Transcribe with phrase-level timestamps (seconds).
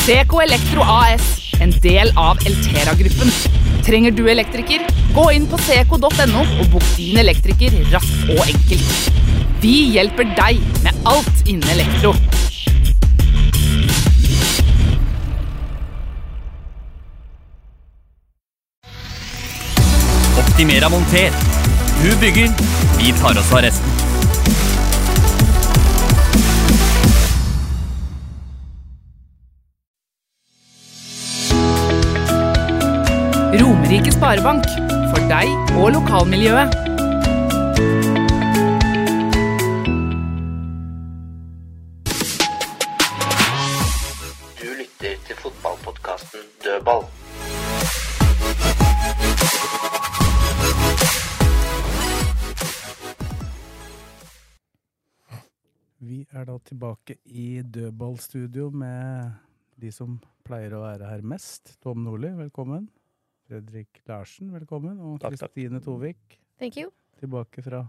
[0.00, 3.28] Seko Elektro AS, en del av Eltera-gruppen.
[3.84, 4.86] Trenger du elektriker?
[5.12, 9.10] Gå inn på seco.no og bok din elektriker raskt og enkelt.
[9.60, 12.14] Vi hjelper deg med alt innen elektro.
[20.40, 21.36] Optimera monter.
[22.00, 22.48] Du bygger,
[22.96, 24.09] vi tar oss av resten.
[33.50, 34.62] Romerike Sparebank.
[35.10, 36.70] For deg og lokalmiljøet.
[44.60, 47.02] Du lytter til fotballpodkasten Dødball.
[55.98, 59.34] Vi er da tilbake i dødballstudio med
[59.74, 61.74] de som pleier å være her mest.
[61.82, 62.86] Tom Nordli, velkommen.
[63.50, 65.00] Fredrik Larsen, velkommen.
[65.02, 65.16] Og.
[65.24, 66.92] Kristine Tovik, Thank you.
[67.18, 67.82] tilbake fra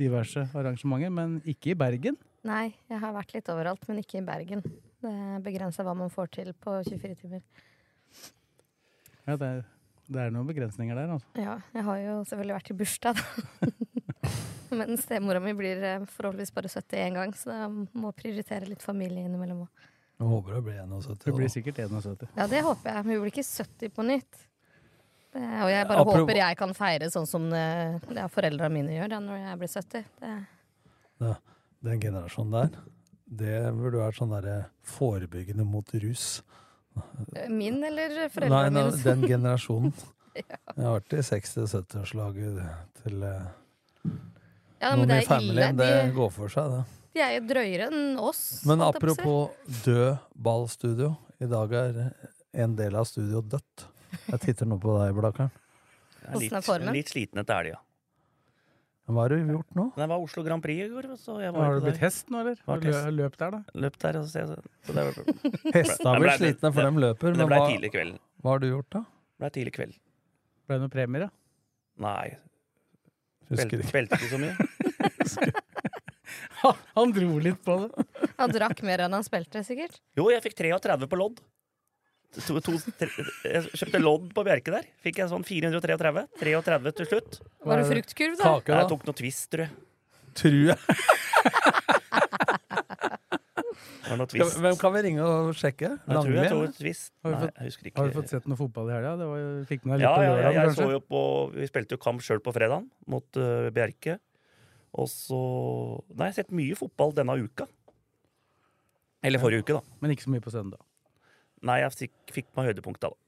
[0.00, 2.16] diverse arrangementer, men ikke i Bergen.
[2.44, 4.64] Nei, jeg har vært litt overalt, men ikke i Bergen.
[5.04, 5.12] Det
[5.44, 7.42] begrenser hva man får til på 24 timer.
[9.26, 9.60] Ja, det er,
[10.08, 11.28] det er noen begrensninger der, altså.
[11.36, 13.68] Ja, jeg har jo selvfølgelig vært i bursdag, da.
[14.80, 19.28] men stemora mi blir eh, forholdsvis bare 71 gang, så jeg må prioritere litt familie
[19.28, 19.84] innimellom òg.
[20.24, 21.22] Håper det blir 71.
[21.28, 22.26] Det blir sikkert 71.
[22.38, 23.04] Ja, det håper jeg.
[23.04, 24.44] Men hun blir ikke 70 på nytt.
[25.34, 28.94] Det, og jeg bare Apropos- håper jeg kan feire sånn som eh, ja, foreldra mine
[28.94, 30.04] gjør da, når jeg blir 70.
[31.24, 31.32] Det,
[31.84, 32.76] Den generasjonen der,
[33.42, 34.56] det burde vært sånn derre
[34.86, 36.42] forebyggende mot rus.
[37.50, 38.84] min eller foreldrene mine?
[38.92, 39.94] nei, den generasjonen.
[40.34, 40.56] Ja.
[40.74, 42.56] Jeg har vært i 60-70-årslaget
[43.04, 43.44] til eh,
[44.82, 45.28] Ja, noen i familien.
[45.28, 45.76] familien.
[45.78, 46.80] Det De, går for seg, det.
[47.14, 48.40] de er jo drøyere enn oss.
[48.66, 49.52] Men apropos
[49.84, 51.12] død ballstudio.
[51.38, 52.00] I dag er
[52.64, 53.86] en del av studioet dødt.
[54.30, 55.50] Jeg titter nå på deg, Blakkaren.
[55.54, 56.92] Jeg er Hvordan er litt, formen?
[56.96, 57.80] litt sliten etter helga.
[59.04, 59.84] Hva har du gjort nå?
[59.98, 62.38] Det var Oslo Grand Prix i går, så jeg var Har du blitt hest nå,
[62.40, 62.56] eller?
[62.64, 63.60] Har du lø- løpt der, da?
[63.84, 65.12] Løpt der, og så, så det, var,
[65.76, 67.34] Hestene Det blir ble- slitne, for dem de løper.
[67.34, 68.16] det Men ble hva, tidlig kveld.
[68.40, 69.02] hva har du gjort, da?
[69.04, 69.98] Det ble tidlig kveld.
[70.64, 71.30] Ble det noen premier, da?
[72.06, 72.26] Nei,
[73.50, 73.90] Husker spilte, ikke.
[73.92, 74.54] spilte ikke så mye.
[76.96, 78.04] Han dro litt på det.
[78.40, 79.98] Han drakk mer enn han spilte, sikkert.
[80.16, 81.42] Jo, jeg fikk 33 på lodd.
[82.34, 83.08] To, to, tre,
[83.46, 84.86] jeg kjøpte lodd på Bjerke der.
[85.04, 86.24] Fikk jeg sånn 433.
[86.40, 87.40] 33 til slutt.
[87.62, 88.54] Var det fruktkurv, da?
[88.56, 89.74] Kake, Jeg tok noe Twist, tror jeg.
[90.34, 90.78] Tror jeg.
[94.04, 94.58] Det noe twist.
[94.60, 95.90] Hvem kan vi ringe og sjekke?
[95.96, 96.76] Jeg tror jeg tok?
[96.78, 97.12] Twist.
[97.24, 97.98] Har du Nei, fått- jeg ikke.
[97.98, 99.14] Har vi fått sett noe fotball i helga?
[99.20, 101.22] Det var Fikk litt Ja, ja, ja, jeg så jo på
[101.54, 104.18] Vi spilte jo kamp sjøl på fredag mot uh, Bjerke.
[104.94, 105.40] Og så
[106.14, 107.66] Nei, jeg har sett mye fotball denne uka.
[109.24, 109.82] Eller forrige uke, da.
[110.02, 110.82] Men ikke så mye på søndag.
[111.64, 113.20] Nei, jeg fikk, fikk meg høydepunktet, da.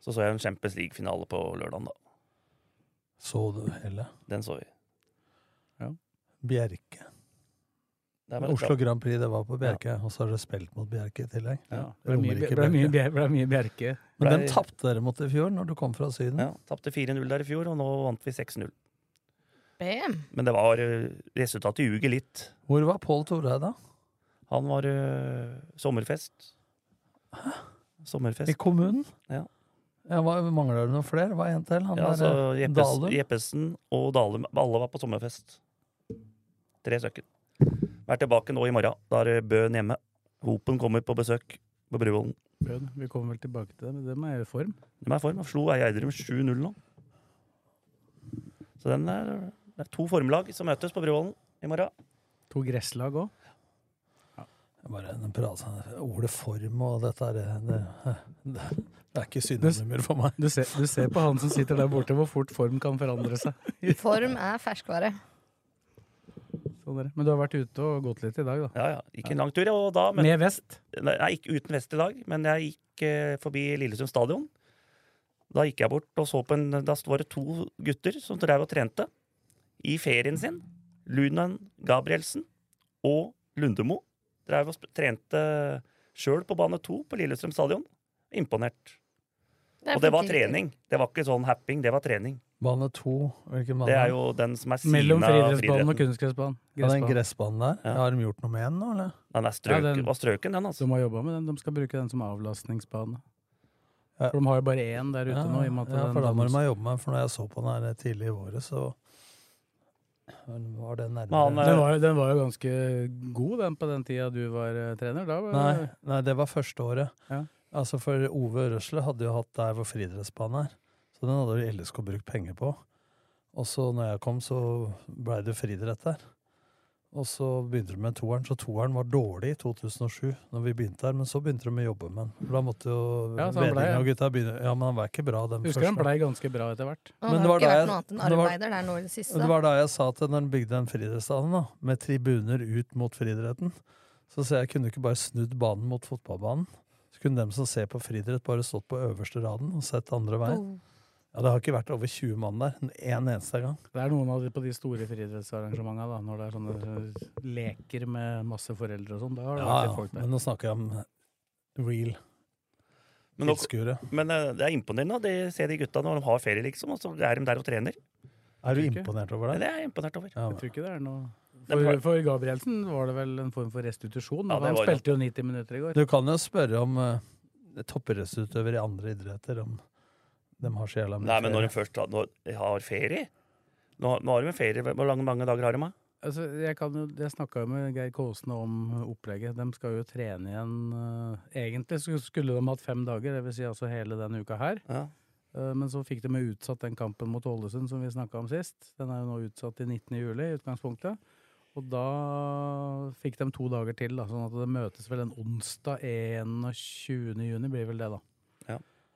[0.00, 1.96] Så så jeg en Champions League-finale på lørdag, da.
[3.20, 4.06] Så du hele?
[4.32, 4.68] Den så vi.
[6.40, 7.06] Bjerke.
[8.30, 8.76] Var litt Oslo.
[8.78, 9.96] Grand Prix, det var på Bjerke.
[10.06, 11.58] Og så har dere spilt mot Bjerke i tillegg.
[11.68, 11.88] Ja.
[11.98, 13.14] Det ble mye, ble, ble mye, Bjerke.
[13.16, 13.96] ble mye Bjerke.
[14.20, 16.38] Men Ble- den tapte dere mot i fjor, når du kom fra Syden.
[16.38, 18.70] Ja, Tapte 4-0 der i fjor, og nå vant vi 6-0.
[20.36, 21.08] Men det var uh,
[21.40, 22.46] Resultatet ljuger litt.
[22.68, 23.72] Hvor var Pål Toreid, da?
[24.54, 26.52] Han var uh, sommerfest.
[28.10, 28.50] Sommerfest.
[28.50, 29.04] I kommunen?
[29.28, 29.44] Ja.
[30.10, 31.36] Ja, hva, mangler det noen flere?
[31.38, 31.84] Hva er en til?
[31.86, 33.10] Han Ja, altså, eh, Jeppes, Dalum?
[33.14, 35.60] Jeppesen og Dalum, alle var på sommerfest.
[36.82, 37.26] Tre stykker.
[38.08, 38.96] Vær tilbake nå i morgen.
[39.12, 39.96] Da er Bøen hjemme.
[40.42, 41.58] Hopen kommer på besøk
[41.92, 42.34] på Bruvollen.
[42.64, 44.74] Bøen, Vi kommer vel tilbake til det, men dem er i form.
[45.04, 45.44] De er i form.
[45.44, 46.74] Slo Eidrum 7-0 nå.
[48.80, 51.92] Så den er, det er to formlag som møtes på Bruvollen i morgen.
[52.50, 53.28] To gresslag òg.
[54.88, 55.16] Bare
[56.00, 57.80] Ordet form og dette er det, det,
[58.54, 58.68] det,
[59.20, 60.36] er ikke synonymer for meg.
[60.40, 63.36] Du ser, du ser på han som sitter der borte, hvor fort form kan forandre
[63.40, 63.68] seg.
[64.00, 65.12] Form er ferskvare.
[66.80, 67.10] Sånn.
[67.14, 68.70] Men du har vært ute og gått litt i dag, da.
[68.74, 69.02] Ja, ja.
[69.14, 70.80] Gikk en lang tur, og da men, Med vest.
[70.96, 74.48] Nei, ikke uten vest i dag, men jeg gikk eh, forbi Lillesund stadion.
[75.54, 78.64] Da gikk jeg bort og så på en Da var det to gutter som drev
[78.64, 79.08] og trente
[79.82, 80.60] i ferien sin.
[81.10, 82.44] Lunan Gabrielsen
[83.06, 84.00] og Lundemo.
[84.48, 85.82] Drev og sp- trente
[86.16, 87.84] sjøl på bane to på Lillestrøm stadion.
[88.32, 88.96] Imponert.
[89.84, 90.72] Det og det var trening.
[90.90, 92.38] Det var ikke sånn happing, det var trening.
[92.60, 93.86] Bane to, hvilken bane?
[93.88, 96.56] Det er jo den som er siden Mellom friidrettsbanen og kunstgressbanen.
[96.76, 97.58] Ja, den Gressbanen.
[97.62, 97.78] der.
[97.88, 97.94] Ja.
[98.02, 99.12] Har de gjort noe med den nå, eller?
[99.32, 100.84] Den er Ja, strøken, den- var strøken, den, altså.
[100.84, 101.46] De har jobba med den.
[101.54, 103.22] De skal bruke den som avlastningsbane.
[104.20, 104.28] Ja.
[104.30, 105.64] For de har jo bare én der ute Ja, nå.
[105.88, 107.82] Ja, for da må de ha jobbe med den, for når jeg så på den
[107.82, 108.94] her tidlig i våre, så
[110.80, 112.72] var den, Men han, den, var, den var jo ganske
[113.36, 115.26] god, den, på den tida du var eh, trener.
[115.28, 117.24] Da var Nei, nei, det var første året.
[117.30, 117.44] Ja.
[117.80, 120.76] Altså For Ove Røsle hadde jo hatt der hvor friidrettsbanen er.
[121.14, 122.72] Så den hadde jo LSK brukt penger på.
[123.58, 124.58] Og så når jeg kom, så
[125.06, 126.22] blei det friidrett der.
[127.18, 131.02] Og så begynte de med toeren, så toeren var dårlig i 2007, når vi begynte
[131.08, 131.12] der.
[131.18, 132.48] Men så begynte de å jobbe med den.
[132.52, 133.00] Da måtte jo
[133.36, 135.96] Ja, han ble- og gutta begynne Ja, men han var ikke bra, den Husker han
[135.96, 136.04] første.
[136.04, 137.10] blei ganske bra etter hvert.
[137.20, 138.02] Han Men det var da jeg- det var-
[139.40, 142.94] det var da jeg sa til når han bygde den friidrettsstadion, da, med tribuner ut
[142.94, 143.72] mot friidretten,
[144.32, 146.66] så sa jeg kunne ikke bare snudd banen mot fotballbanen.
[147.12, 150.38] Så kunne dem som ser på friidrett, bare stått på øverste raden og sett andre
[150.38, 150.58] veien.
[150.58, 150.78] Oh.
[151.30, 152.90] Ja, Det har ikke vært over 20 mann der en
[153.28, 153.76] eneste gang.
[153.94, 157.28] Det er noen av de på de store friidrettsarrangementene, da, når det er sånne eh,
[157.46, 159.36] leker med masse foreldre og sånn.
[159.38, 160.24] Da har det Ja, vært ja, folk der.
[160.24, 162.10] Men nå snakker jeg om real
[163.38, 163.94] Men, tilskuere.
[164.10, 166.98] men eh, det er imponerende å se de gutta når de har ferie, liksom, og
[167.00, 167.94] så er de der og trener.
[168.66, 169.68] Er du imponert over Det det?
[169.70, 170.32] er jeg imponert over.
[170.34, 171.30] Ja, Jeg tror ikke det er noe
[171.70, 174.50] For, for Gabrielsen var det vel en form for restitusjon.
[174.50, 175.94] Ja, han spilte jo 90 minutter i går.
[175.94, 177.22] Du kan jo spørre om uh,
[177.86, 179.78] toppidrettsutøvere i andre idretter, om
[180.60, 183.26] de har så jævla mye Nei, men når de først har, når de har ferie
[184.00, 184.80] Nå, nå har de ferie.
[184.80, 185.80] Hvor lange, mange dager har de?
[185.84, 185.90] da?
[186.24, 188.74] Altså, jeg kan jeg snakka jo med Geir Kåsene om
[189.06, 189.56] opplegget.
[189.56, 193.56] De skal jo trene igjen eh, Egentlig skulle de hatt fem dager, dvs.
[193.56, 194.80] Si altså hele denne uka her.
[194.88, 195.06] Ja.
[195.56, 198.48] Eh, men så fikk de jo utsatt den kampen mot Ålesund som vi snakka om
[198.50, 198.92] sist.
[199.00, 200.16] Den er jo nå utsatt til 19.
[200.20, 201.36] juli i utgangspunktet.
[201.78, 202.06] Og da
[203.22, 207.44] fikk de to dager til, da, sånn at det møtes vel en onsdag 21.
[207.46, 208.18] juni, blir vel det, da.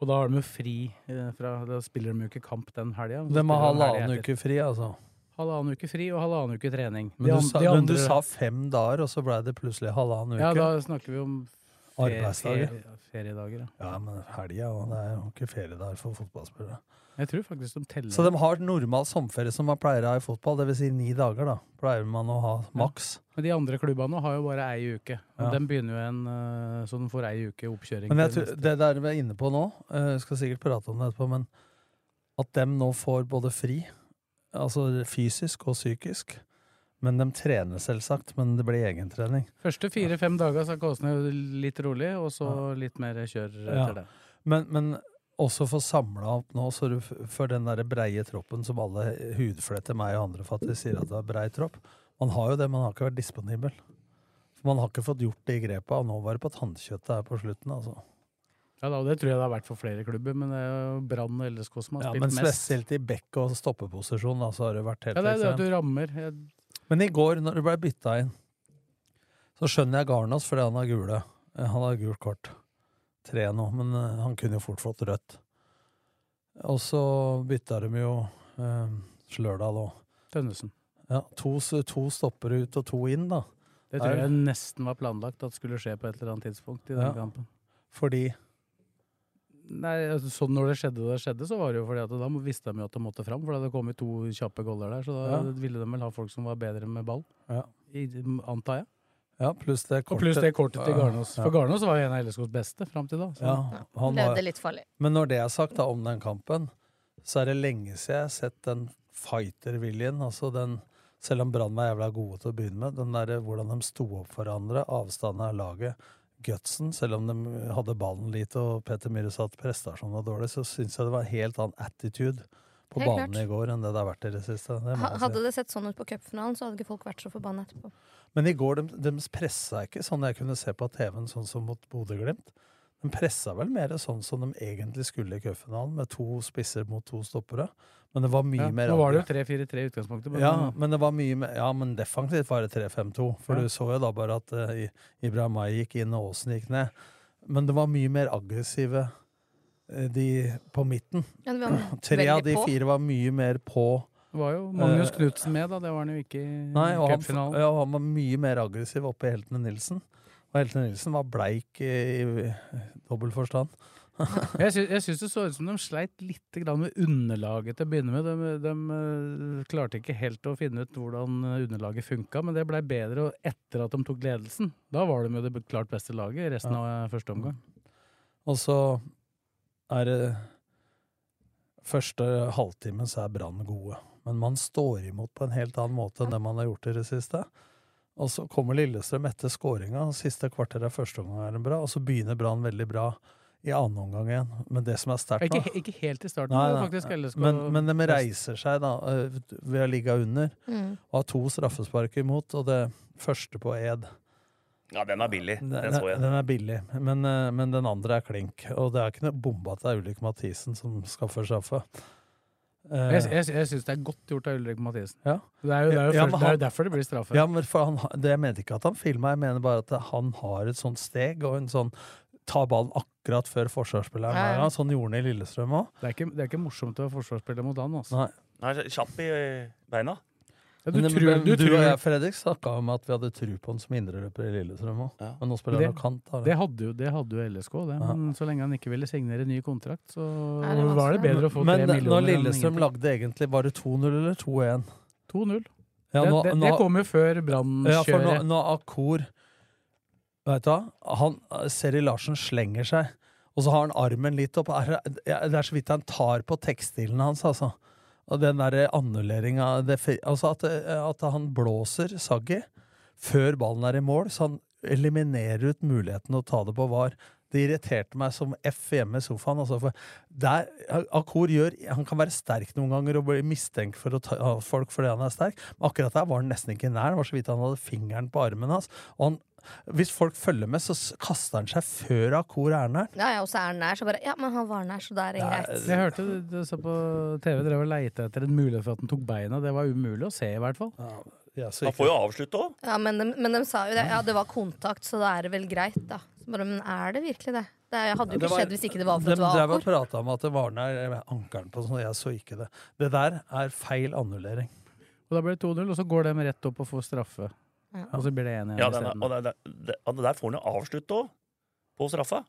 [0.02, 0.76] Og da har de jo fri
[1.08, 3.22] eh, fra Da spiller de jo ikke kamp den helga.
[3.30, 4.94] De må ha halvannen uke fri, altså.
[5.38, 7.12] Halvannen uke fri og halvannen uke trening.
[7.18, 9.94] Men De du, an- sa, men du sa fem dager, og så blei det plutselig
[9.96, 10.42] halvannen uke.
[10.42, 11.36] Ja, da snakker vi om
[11.98, 12.66] Arbeidsdager.
[12.68, 13.66] ferie- Feriedager, ja.
[13.86, 16.78] Ja, men helga, og det er jo ikke feriedager for fotballspillere.
[17.18, 18.10] Jeg tror faktisk de teller.
[18.10, 20.78] Så de har normal sommerferie som man pleier å ha i fotball, dvs.
[20.80, 21.58] Si ni dager, da.
[21.78, 23.20] Pleier man å ha maks.
[23.36, 25.20] Men de andre klubbene har jo bare ei uke.
[25.38, 25.50] Og Ja.
[25.54, 28.08] De begynner jo en, eh, så de får ei uke oppkjøring.
[28.08, 29.62] Men jeg tror, det der vi er inne på nå,
[29.92, 31.46] jeg skal sikkert prate om det etterpå, men
[32.38, 33.86] at dem nå får både fri,
[34.54, 36.38] altså fysisk og psykisk,
[37.04, 39.46] men de trener selvsagt, men det blir egentrening.
[39.62, 41.14] Første fire-fem dager så er Kåsne
[41.60, 43.92] litt rolig, og så litt mer kjør Ja.
[43.92, 44.06] det.
[44.44, 44.98] Men, men
[45.42, 49.08] også få samla opp nå, så du for den der breie troppen som alle
[49.38, 51.76] hudfletter meg og andre faktisk sier at det er brei tropp.
[52.22, 53.72] Man har jo det, man har ikke vært disponibel.
[54.60, 57.24] For man har ikke fått gjort de grepa, og nå var det på tannkjøttet her
[57.26, 57.96] på slutten, altså.
[58.84, 61.00] Ja, da, Det tror jeg det har vært for flere klubber, men det er jo
[61.08, 62.44] Brann og LSK som har Ja, spilt men mest.
[62.44, 65.52] spesielt i bekk- og stoppeposisjon, da, så har det vært helt Ja, det er det
[65.54, 66.06] at du rammer.
[66.14, 66.34] Jeg,
[66.90, 68.30] Men i går, når du ble bytta inn,
[69.58, 71.22] så skjønner jeg Garnås fordi han har gule.
[71.56, 72.50] Eh, Han har gult kort.
[73.24, 75.38] Tre nå, men eh, han kunne jo fort fått rødt.
[76.70, 77.00] Og så
[77.48, 78.14] bytta de jo
[78.60, 78.94] eh,
[79.34, 79.92] Slørdal òg.
[80.34, 80.70] Tønnesen.
[81.10, 81.56] Ja, to,
[81.88, 83.42] to stopper ut og to inn, da.
[83.92, 86.96] Det tror jeg nesten var planlagt at skulle skje på et eller annet tidspunkt i
[86.96, 87.12] den Ja.
[87.14, 87.46] kampen.
[87.94, 88.24] Fordi
[89.64, 89.94] Nei,
[90.28, 92.82] sånn Når det skjedde det skjedde, så var det jo fordi at da visste de
[92.82, 93.40] jo at de måtte fram.
[93.40, 95.38] For det hadde kommet to kjappe goller der, så da Ja.
[95.56, 97.24] ville de vel ha folk som var bedre med ball.
[97.48, 97.62] Ja.
[97.94, 98.04] I,
[98.46, 98.86] antar jeg.
[99.42, 101.36] Ja, pluss det Og pluss det kortet til Garnås.
[101.38, 101.42] Ja.
[101.44, 103.30] For Garnås var jo en av LSKs beste fram til da.
[103.34, 103.42] Så.
[103.42, 103.54] Ja,
[103.98, 104.84] han var- Levde litt farlig.
[104.98, 106.68] Men når det er sagt da, om den kampen,
[107.24, 110.20] så er det lenge siden jeg har sett den fighter-viljen.
[110.22, 110.80] Altså den,
[111.22, 114.06] selv om Brann var jævla gode til å begynne med, den der hvordan de sto
[114.20, 115.94] opp for hverandre, avstanden av laget,
[116.44, 120.50] gutsen, selv om de hadde ballen lite og Petter Myhre sa at prestasjonen var dårlig,
[120.52, 122.44] så syns jeg det var en helt annen attitude
[122.94, 123.44] på Helt banen klart.
[123.44, 124.78] i går enn det det har vært i det siste.
[124.84, 125.12] Det Ha-.
[125.24, 127.90] Hadde det sett sånn ut på cupfinalen, så hadde ikke folk vært så forbanna etterpå.
[128.34, 131.66] Men i går, de, de pressa ikke sånn jeg kunne se på TV-en, sånn som
[131.68, 132.54] mot Bodø-Glimt.
[133.04, 137.04] De pressa vel mer sånn som de egentlig skulle i cupfinalen, med to spisser mot
[137.04, 137.68] to stoppere.
[138.14, 140.38] Men det var mye Ja, mer Nå var det jo 3-4-3 i utgangspunktet.
[140.40, 143.26] Ja, men det var mye mer Ja, men defensivt var det 3-5-2.
[143.42, 143.60] For Ja.
[143.66, 144.70] du så jo da bare at uh,
[145.20, 146.88] Ibrahimai gikk inn, og Aasen gikk ned.
[147.50, 149.08] Men det var mye mer aggressive
[149.86, 150.26] de
[150.72, 151.24] på midten.
[151.44, 152.64] Ja, det var Tre av de på.
[152.68, 153.86] fire var mye mer på.
[154.34, 155.78] Det var jo Magnus Eh, Knutsen med, da.
[155.84, 157.58] Det var han jo ikke i cupfinalen.
[157.60, 160.00] ja, han var mye mer aggressiv oppe i Heltene Nilsen.
[160.54, 161.92] Og Heltene Nilsen var bleik i,
[162.24, 162.48] i
[163.10, 163.68] dobbel forstand.
[164.62, 167.86] Jeg, sy jeg syns det så ut som de sleit litt grann med underlaget til
[167.86, 168.26] å begynne med.
[168.28, 172.78] De, de eh, klarte ikke helt å finne ut hvordan underlaget funka, men det blei
[172.86, 174.70] bedre etter at de tok ledelsen.
[174.94, 177.58] Da var de jo det klart beste laget resten av eh, første omgang.
[178.46, 178.78] Og så
[180.00, 180.34] er
[181.84, 182.24] Første
[182.56, 183.98] halvtimen så er Brann gode.
[184.24, 186.94] Men man står imot på en helt annen måte enn det man har gjort i
[186.96, 187.42] det siste.
[188.16, 190.06] Og så kommer Lillestrøm etter skåringa.
[190.16, 193.10] Siste kvarter av første omgang er den bra, og så begynner Brann veldig bra
[193.64, 194.50] i annen omgang igjen.
[194.70, 197.60] Men det som er sterkt nå Ikke, ikke helt i starten, Nei, nei, faktisk men,
[197.74, 200.96] men de reiser seg da øh, ved å ligge under Mm.
[201.10, 202.80] og har to straffespark imot, og det
[203.20, 204.08] første på Ed
[204.92, 205.56] Ja, den er billig.
[205.62, 206.20] Den den, så jeg.
[206.20, 208.66] den er billig, men, øh, men den andre er klink.
[208.76, 211.80] Og det er ikke noe bombe at det er Ulrik Mathisen som skaffer straffe.
[212.92, 215.16] Eh, Jeg, jeg, jeg syns det er godt gjort av Ulrik Mathisen.
[215.24, 215.38] Ja.
[215.64, 217.06] Det er jo, det er jo, Ja, først, han, det er jo derfor det blir
[217.06, 217.38] straffe.
[217.38, 219.94] Ja, men for han, det Jeg mente ikke at han filma, jeg mener bare at
[220.12, 221.94] han har et sånt steg og en sånn
[222.44, 224.36] Ta ballen akkurat før forsvarsspilleren.
[224.36, 224.64] Ja, ja.
[224.68, 225.86] Sånn gjorde han i Lillestrøm òg.
[226.02, 227.94] Det, det er ikke morsomt å være forsvarsspiller mot han.
[228.02, 228.18] Altså.
[228.20, 228.26] Nei.
[228.68, 230.18] Er kjapp i eh, beina.
[230.84, 233.30] Ja, du Men, tror- men, du du, og jeg, Fredrik, snakka om at vi hadde
[233.32, 235.22] tru på han som indreløper i Lillestrøm òg.
[235.40, 236.18] Men nå spiller han jo kant.
[236.28, 237.96] Da, det, hadde jo, det hadde jo LSK, det.
[238.02, 238.16] Ja.
[238.18, 240.26] Men så lenge han ikke ville signere ny kontrakt, så
[240.60, 242.02] Nei, det var det bedre å få Men tre millioner.
[242.02, 242.20] millioner.
[242.20, 244.84] når Lillestrøm lagde egentlig, var det 2-0 eller 2-1?
[245.32, 245.64] 2-0.
[246.14, 247.94] Ja, det, nå- det, det kom jo før brannkjøret.
[247.96, 249.24] Ja, for nå, nå Akor
[250.44, 250.80] Vet du hva?
[251.16, 251.38] Han,
[251.72, 253.06] Seri Larsen slenger seg,
[253.56, 254.68] og så har han armen litt opp.
[254.76, 257.70] Er, det er så vidt han tar på tekstilen hans, altså.
[258.32, 262.62] Og den derre annulleringa Altså at, at han blåser Saggi
[263.24, 267.14] før ballen er i mål, så han eliminerer ut muligheten å ta det på var.
[267.54, 269.60] Det irriterte meg som F hjemme i sofaen.
[269.62, 269.94] Altså, for
[270.28, 270.66] der,
[271.14, 274.92] Akor gjør Han kan være sterk noen ganger og bli mistenkt for å ta folk
[274.92, 277.14] fordi han er sterk, men akkurat der var han nesten ikke nær.
[277.14, 278.90] Det var så vidt han hadde fingeren på armen hans.
[279.16, 279.38] Og han,
[279.98, 283.08] hvis folk følger med, så kaster han seg før Akor er nær.
[283.18, 285.14] Ja, ja, og så er han nær, så bare Ja, men han var nær, så
[285.16, 285.86] da er det greit.
[285.88, 286.96] Jeg hørte du, du så på
[287.44, 289.60] TV drev og leita etter en mulighet for at han tok beina.
[289.64, 290.92] Det var umulig å se, i hvert fall.
[291.54, 292.72] Ja, Han får jo avslutte òg.
[292.82, 294.08] Ja, men de, men de sa jo det.
[294.10, 296.18] Ja, det var kontakt, så da er det vel greit, da.
[296.44, 297.62] Bare, men er det virkelig det?
[297.94, 299.74] Det hadde jo ikke var- skjedd hvis ikke det var for De at det var
[299.76, 302.66] og De prata om at det var nær ankelen på sånn, jeg så ikke det.
[302.98, 304.68] Det der er feil annullering.
[305.30, 307.48] Og da ble det 2-0, og så går de rett opp og får straffe.
[307.94, 308.04] Ja.
[308.18, 309.22] Og så blir det 1-1 Ja, den isteden.
[309.22, 311.28] og det, det, det, og det der får han jo avslutte òg.
[311.98, 312.40] På straffa.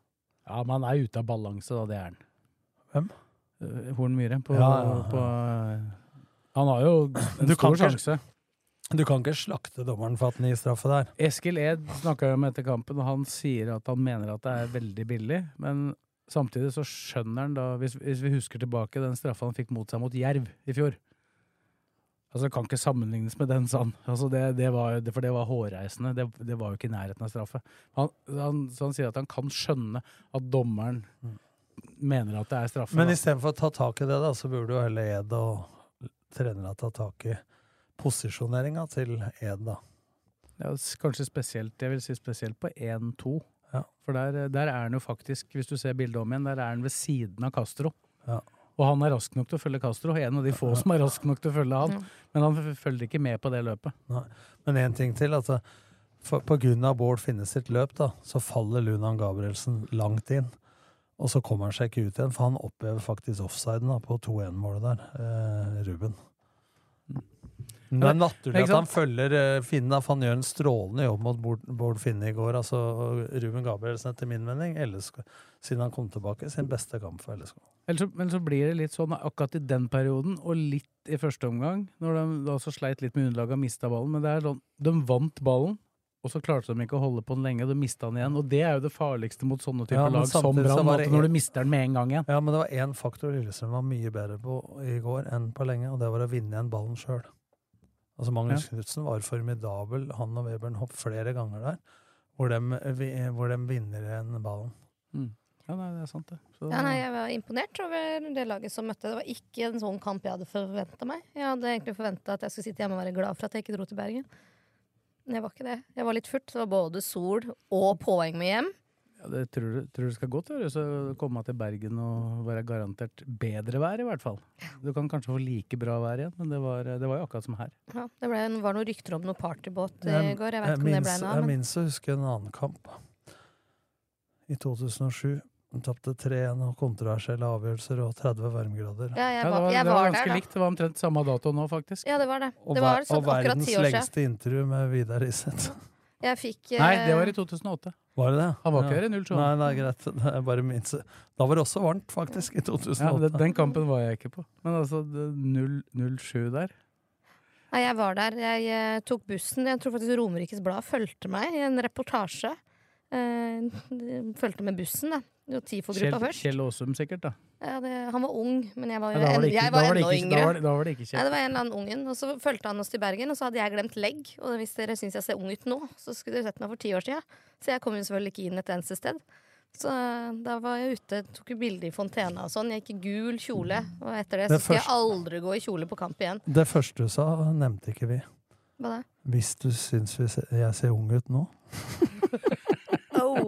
[0.50, 1.84] Ja, men han er ute av balanse, da.
[1.90, 2.16] Det er han.
[2.96, 3.10] Hvem?
[3.62, 4.40] Eh, Horn Myhre.
[4.46, 5.04] På, Ja, ja, ja.
[5.12, 5.26] på
[6.56, 8.18] Han har jo en Du stor sjanse.
[8.94, 11.08] Du kan ikke slakte dommeren for at han gir straffe der.
[11.28, 14.52] Eskil Ed snakka jo om etter kampen, og han sier at han mener at det
[14.62, 15.40] er veldig billig.
[15.58, 15.96] Men
[16.30, 19.90] samtidig så skjønner han da, hvis, hvis vi husker tilbake den straffa han fikk mot
[19.90, 20.94] seg mot Jerv i fjor
[22.36, 23.94] Altså kan ikke sammenlignes med den, han.
[24.12, 26.12] Altså det, det var, det, for det var hårreisende.
[26.18, 27.62] Det, det var jo ikke i nærheten av straffe.
[27.96, 31.00] Han, han, så han sier at han kan skjønne at dommeren
[31.96, 32.98] mener at det er straffe.
[33.00, 36.76] Men istedenfor å ta tak i det, da, så burde jo heller Ed og trenerne
[36.76, 37.38] ta tak i
[38.04, 39.80] posisjoneringa til Ed, da.
[40.60, 43.38] Ja, kanskje spesielt, jeg vil si spesielt på 1-2.
[43.76, 43.86] Ja.
[44.04, 46.76] For der, der er han jo faktisk, hvis du ser bildet om igjen, der er
[46.76, 47.92] han ved siden av Castro.
[48.28, 48.42] Ja.
[48.76, 51.00] Og han er rask nok til å følge Castro, en av de få som er
[51.06, 52.06] rask nok til å følge han.
[52.36, 53.96] Men han følger ikke med på det løpet.
[54.12, 54.26] Nei.
[54.68, 55.38] Men én ting til.
[55.38, 55.62] altså
[56.26, 60.50] for, på grunn av Bård Finne sitt løp, da, så faller Lunan Gabrielsen langt inn.
[61.22, 64.18] Og så kommer han seg ikke ut igjen, for han opplever faktisk offsiden da, på
[64.26, 66.18] 2-1-målet der, eh, Ruben.
[67.94, 71.24] Men det er naturlig at han følger eh, Finne, for han gjør en strålende jobb
[71.30, 72.58] mot Bård, Bård Finne i går.
[72.60, 72.82] altså
[73.32, 75.22] Ruben Gabrielsen, etter min mening, LSK,
[75.64, 77.62] siden han kom tilbake, sin beste kamp for LSK.
[77.86, 81.20] Ellers så, men så blir det litt sånn akkurat i den perioden, og litt i
[81.22, 84.16] første omgang, når de da også sleit litt med underlaget og mista ballen.
[84.16, 85.76] Men det er sånn, de vant ballen,
[86.26, 88.38] og så klarte de ikke å holde på den lenge, og de mista den igjen.
[88.40, 91.36] Og det er jo det farligste mot sånne typer Ja, lag som Brann, når du
[91.36, 92.26] mister den med en gang igjen.
[92.34, 95.70] Ja, men det var én faktor Lillestrøm var mye bedre på i går enn på
[95.70, 97.22] lenge, og det var å vinne igjen ballen sjøl.
[98.18, 101.80] Altså Magnus Knutsen var formidabel, han og Webern hopp flere ganger der,
[102.40, 102.60] hvor de,
[103.36, 104.74] hvor de vinner igjen ballen.
[105.14, 105.30] Mm.
[105.66, 106.38] Ja, nei, det er sant, det.
[106.60, 109.10] Så, Ja, nei, jeg var imponert over det laget som møtte.
[109.10, 111.24] Det var ikke en sånn kamp jeg hadde forventa meg.
[111.34, 113.66] Jeg hadde egentlig forventa at jeg skulle sitte hjemme og være glad for at jeg
[113.66, 114.28] ikke dro til Bergen.
[115.26, 115.78] Men jeg var ikke det.
[115.98, 116.46] Jeg var litt furt.
[116.52, 118.70] Det var både sol og poeng med hjem.
[119.16, 120.86] Ja, det tror du, tror du skal godt gjøres å
[121.18, 124.38] komme til Bergen og være garantert bedre vær, i hvert fall.
[124.84, 127.48] Du kan kanskje få like bra vær igjen, men det var, det var jo akkurat
[127.48, 127.74] som her.
[127.96, 130.60] Ja, det ble, var noen rykter om noe partybåt i Jeg, går.
[130.60, 131.42] Jeg jeg, vet ikke om det ble noe jeg av.
[131.42, 132.94] Men minnes å huske en annen kamp.
[134.46, 135.42] I 2007.
[135.76, 139.10] De tapte 3-1 og kontroversielle avgjørelser og 30 varmegrader.
[139.18, 140.36] ja, jeg Ja, det var, det var var ganske der, da.
[140.40, 140.54] litt.
[140.54, 142.08] Det var omtrent samme dato nå, faktisk.
[142.08, 142.54] Ja, det var det.
[142.64, 143.92] Og, Det var sånn og akkurat verdens ti år siden.
[144.00, 145.68] lengste intervju med Vidar Iseth.
[146.26, 147.92] Jeg fikk eh, Nei, det var i 2008.
[148.16, 148.48] Var det det?
[148.64, 149.02] Han var ikke Ja.
[149.02, 149.36] her i 07.
[149.36, 150.06] Nei, nei, greit.
[150.08, 153.54] Det er bare min Da var det også varmt, faktisk, i Ja, det, den, den
[153.54, 154.46] kampen var jeg ikke på.
[154.64, 155.84] Men altså, 0
[156.18, 156.72] 07 der
[157.76, 158.32] Nei, jeg var der.
[158.40, 159.68] Jeg eh, tok bussen.
[159.68, 162.54] Jeg tror faktisk Romerikes Blad fulgte meg i en reportasje.
[163.12, 163.68] Eh,
[164.40, 165.20] fulgte med bussen, da.
[165.46, 166.42] Kjell, TIFO-gruppa først.
[166.42, 167.22] Kjell Aasum, sikkert.
[167.22, 169.50] da Ja, det, han var ung, men jeg var jo Ja, da var en, det
[169.52, 170.40] ikke- jeg var var ikke- yngre.
[170.40, 171.18] da var da var det ikke Kjell.
[171.20, 172.08] Nei, det var en eller annen ungen.
[172.10, 174.36] Og så fulgte han oss til Bergen, og så hadde jeg glemt legg.
[174.42, 176.76] Og hvis dere syns jeg ser ung ut nå, så skulle dere sett meg for
[176.78, 177.22] ti år siden.
[177.62, 179.16] Så jeg kom jo selvfølgelig ikke inn et eneste sted.
[179.78, 179.90] Så
[180.44, 182.72] da var jeg ute, tok jo bilde i fontena og sånn.
[182.72, 185.60] Jeg gikk i gul kjole, og etter det så Det skal jeg aldri gå i
[185.60, 186.40] kjole på kamp igjen.
[186.48, 188.22] Det første du sa, nevnte ikke vi.
[188.82, 189.04] Hva da?
[189.28, 191.48] Hvis du syns jeg ser ung ut nå?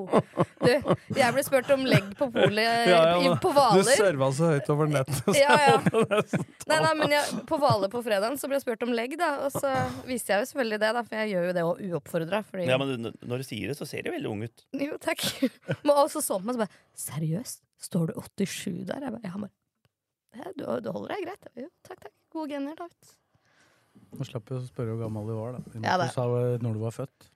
[0.08, 0.70] Du,
[1.18, 3.84] jeg ble spurt om legg på polet Ja, ja, på Hvaler.
[3.84, 5.22] Du serva så høyt over nettet.
[5.42, 5.76] Ja, ja.
[6.72, 9.30] Nei, nei, men jeg, På Hvaler på fredagen så ble jeg spurt om legg, da.
[9.48, 9.72] Og så
[10.08, 12.42] viste jeg jo selvfølgelig det, da, for jeg gjør jo det òg uoppfordra.
[12.48, 12.68] Fordi...
[12.70, 14.66] Ja, men når du sier det, så ser du veldig ung ut.
[14.82, 15.24] Jo, takk.
[15.84, 17.64] og så så på meg så bare Seriøst?
[17.88, 19.06] Står du 87 der?
[19.06, 19.54] Jeg bare, ja, men,
[20.58, 21.50] du, du holder deg greit.
[21.68, 22.14] Jo, takk, takk.
[22.34, 23.16] Gode gener, David.
[24.18, 25.58] Nå slapp vi å spørre hvor gammel du var.
[25.58, 26.26] da Vi Ja, sa
[26.64, 27.30] når du var født.